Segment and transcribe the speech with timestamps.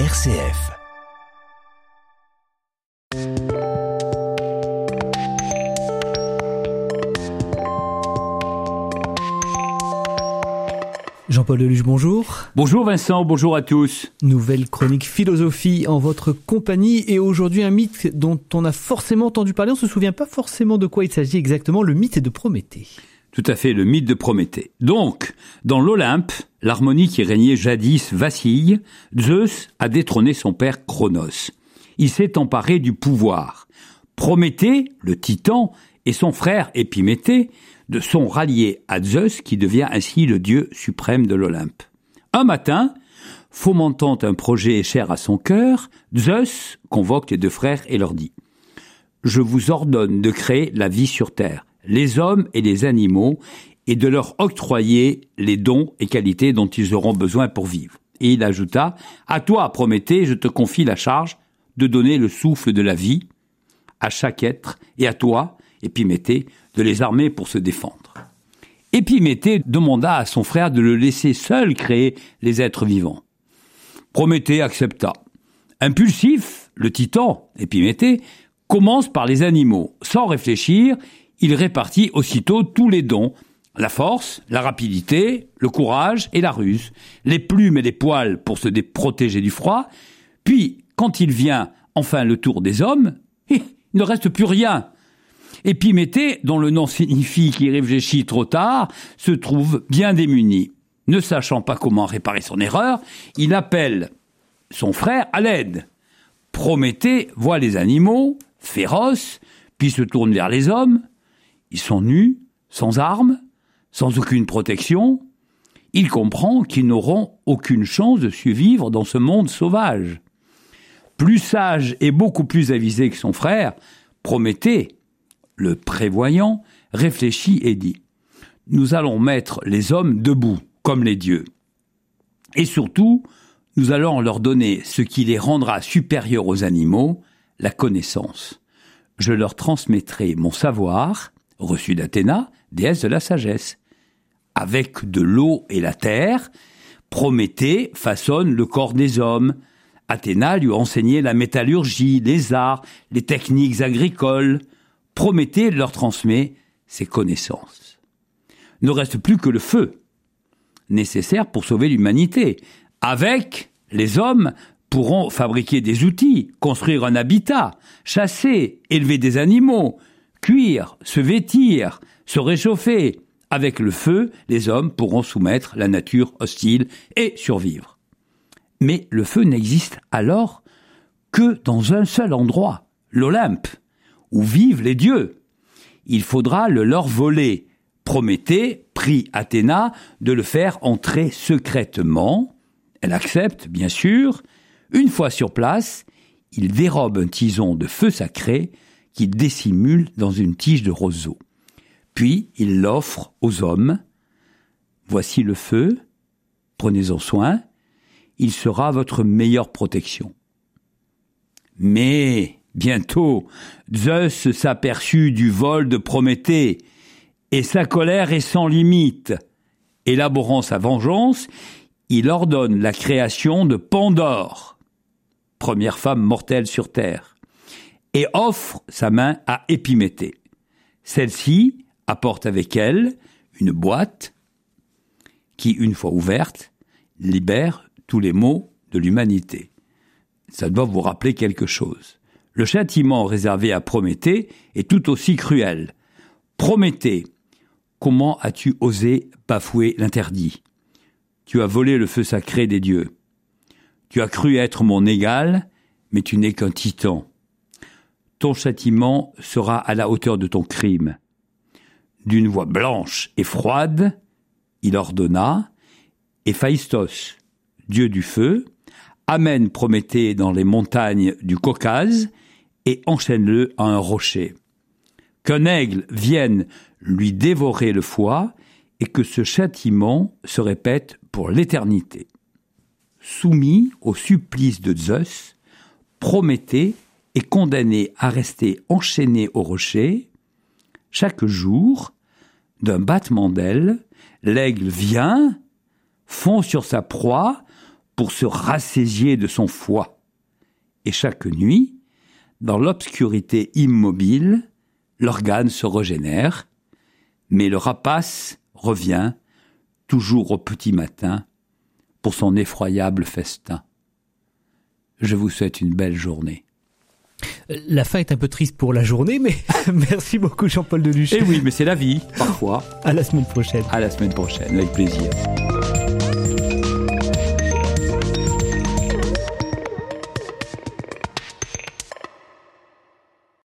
[0.00, 0.72] RCF.
[11.28, 12.24] Jean-Paul Deluge, bonjour.
[12.56, 14.10] Bonjour Vincent, bonjour à tous.
[14.22, 19.54] Nouvelle chronique philosophie en votre compagnie et aujourd'hui un mythe dont on a forcément entendu
[19.54, 22.88] parler, on se souvient pas forcément de quoi il s'agit exactement, le mythe de Prométhée.
[23.34, 24.70] Tout à fait, le mythe de Prométhée.
[24.80, 26.30] Donc, dans l'Olympe,
[26.62, 28.78] l'harmonie qui régnait jadis vacille,
[29.18, 31.50] Zeus a détrôné son père Cronos.
[31.98, 33.66] Il s'est emparé du pouvoir.
[34.14, 35.72] Prométhée, le titan,
[36.06, 37.50] et son frère Épiméthée
[37.88, 41.82] de sont ralliés à Zeus qui devient ainsi le dieu suprême de l'Olympe.
[42.32, 42.94] Un matin,
[43.50, 48.30] fomentant un projet cher à son cœur, Zeus convoque les deux frères et leur dit
[49.24, 53.38] Je vous ordonne de créer la vie sur terre, les hommes et les animaux,
[53.86, 57.98] et de leur octroyer les dons et qualités dont ils auront besoin pour vivre.
[58.20, 58.94] Et il ajouta
[59.26, 61.36] À toi, Prométhée, je te confie la charge
[61.76, 63.28] de donner le souffle de la vie
[64.00, 68.14] à chaque être, et à toi, Épiméthée, de les armer pour se défendre.
[68.92, 73.22] Épiméthée demanda à son frère de le laisser seul créer les êtres vivants.
[74.12, 75.12] Prométhée accepta.
[75.80, 78.20] Impulsif, le titan, Épiméthée,
[78.68, 79.96] commence par les animaux.
[80.02, 80.96] Sans réfléchir,
[81.40, 83.34] il répartit aussitôt tous les dons,
[83.76, 86.92] la force, la rapidité, le courage et la ruse,
[87.24, 89.88] les plumes et les poils pour se protéger du froid,
[90.44, 93.14] puis, quand il vient enfin le tour des hommes,
[93.48, 93.62] il
[93.94, 94.88] ne reste plus rien.
[95.64, 100.72] Épiméthée, dont le nom signifie qu'il réfléchit trop tard, se trouve bien démuni.
[101.06, 103.00] Ne sachant pas comment réparer son erreur,
[103.36, 104.10] il appelle
[104.70, 105.88] son frère à l'aide.
[106.52, 109.40] Prométhée voit les animaux, féroces,
[109.78, 111.00] puis se tourne vers les hommes.
[111.74, 112.38] Ils sont nus,
[112.70, 113.40] sans armes,
[113.90, 115.18] sans aucune protection.
[115.92, 120.20] Il comprend qu'ils n'auront aucune chance de survivre dans ce monde sauvage.
[121.16, 123.72] Plus sage et beaucoup plus avisé que son frère,
[124.22, 124.96] Prométhée
[125.56, 127.96] le prévoyant, réfléchit et dit
[128.68, 131.44] Nous allons mettre les hommes debout, comme les dieux.
[132.54, 133.24] Et surtout,
[133.76, 137.20] nous allons leur donner ce qui les rendra supérieurs aux animaux,
[137.58, 138.60] la connaissance.
[139.18, 143.78] Je leur transmettrai mon savoir, reçu d'Athéna, déesse de la sagesse.
[144.54, 146.50] Avec de l'eau et la terre,
[147.14, 149.54] Prométhée façonne le corps des hommes.
[150.08, 152.82] Athéna lui enseignait la métallurgie, les arts,
[153.12, 154.58] les techniques agricoles.
[155.14, 156.54] Prométhée leur transmet
[156.88, 158.00] ses connaissances.
[158.82, 160.02] Ne reste plus que le feu,
[160.90, 162.56] nécessaire pour sauver l'humanité.
[163.00, 164.52] Avec, les hommes
[164.90, 169.98] pourront fabriquer des outils, construire un habitat, chasser, élever des animaux,
[170.44, 173.18] cuire, se vêtir, se réchauffer.
[173.48, 177.98] Avec le feu, les hommes pourront soumettre la nature hostile et survivre.
[178.78, 180.62] Mais le feu n'existe alors
[181.32, 183.68] que dans un seul endroit, l'Olympe
[184.32, 185.40] où vivent les dieux.
[186.04, 187.66] Il faudra le leur voler.
[188.04, 192.54] Prométhée prie Athéna de le faire entrer secrètement.
[193.00, 194.42] Elle accepte, bien sûr.
[194.92, 196.04] Une fois sur place,
[196.52, 198.72] il dérobe un tison de feu sacré
[199.14, 201.38] qu'il dissimule dans une tige de roseau.
[202.12, 204.00] Puis il l'offre aux hommes.
[205.08, 205.98] Voici le feu,
[206.76, 207.62] prenez-en soin,
[208.38, 210.34] il sera votre meilleure protection.
[211.78, 213.46] Mais Bientôt,
[213.94, 216.78] Zeus s'aperçut du vol de Prométhée,
[217.52, 219.32] et sa colère est sans limite.
[220.06, 221.46] Élaborant sa vengeance,
[222.08, 224.76] il ordonne la création de Pandore,
[225.60, 227.33] première femme mortelle sur Terre,
[228.14, 230.34] et offre sa main à Épiméthée.
[231.02, 233.16] Celle-ci apporte avec elle
[233.60, 234.34] une boîte
[235.56, 236.72] qui, une fois ouverte,
[237.20, 239.70] libère tous les maux de l'humanité.
[240.48, 242.18] Ça doit vous rappeler quelque chose
[242.54, 245.92] le châtiment réservé à Prométhée est tout aussi cruel.
[246.56, 247.26] Prométhée,
[247.98, 250.62] comment as-tu osé bafouer l'interdit?
[251.44, 253.16] Tu as volé le feu sacré des dieux.
[254.08, 255.68] Tu as cru être mon égal,
[256.12, 257.28] mais tu n'es qu'un titan.
[258.52, 261.16] Châtiment sera à la hauteur de ton crime.
[262.26, 264.20] D'une voix blanche et froide,
[264.82, 265.70] il ordonna,
[266.44, 267.36] Héphaïstos,
[267.88, 268.66] dieu du feu,
[269.26, 272.28] amène Prométhée dans les montagnes du Caucase
[272.84, 274.54] et enchaîne-le à un rocher.
[275.44, 276.66] Qu'un aigle vienne
[277.00, 278.54] lui dévorer le foie
[279.00, 282.28] et que ce châtiment se répète pour l'éternité.
[283.20, 285.56] Soumis au supplice de Zeus,
[286.20, 286.94] Prométhée
[287.34, 290.30] est condamné à rester enchaîné au rocher.
[291.10, 292.14] Chaque jour,
[292.80, 293.98] d'un battement d'ailes,
[294.42, 295.58] l'aigle vient,
[296.26, 297.64] fond sur sa proie,
[298.16, 300.20] pour se rassasier de son foie.
[301.04, 301.98] Et chaque nuit,
[302.60, 304.70] dans l'obscurité immobile,
[305.18, 306.68] l'organe se régénère,
[307.50, 309.32] mais le rapace revient,
[310.06, 311.46] toujours au petit matin,
[312.22, 313.82] pour son effroyable festin.
[315.18, 316.64] Je vous souhaite une belle journée.
[317.68, 319.54] La fin est un peu triste pour la journée, mais
[319.92, 321.32] merci beaucoup Jean-Paul Deluche.
[321.32, 322.82] Eh oui, mais c'est la vie, parfois.
[323.04, 323.84] À la semaine prochaine.
[323.90, 325.30] À la semaine prochaine, avec plaisir.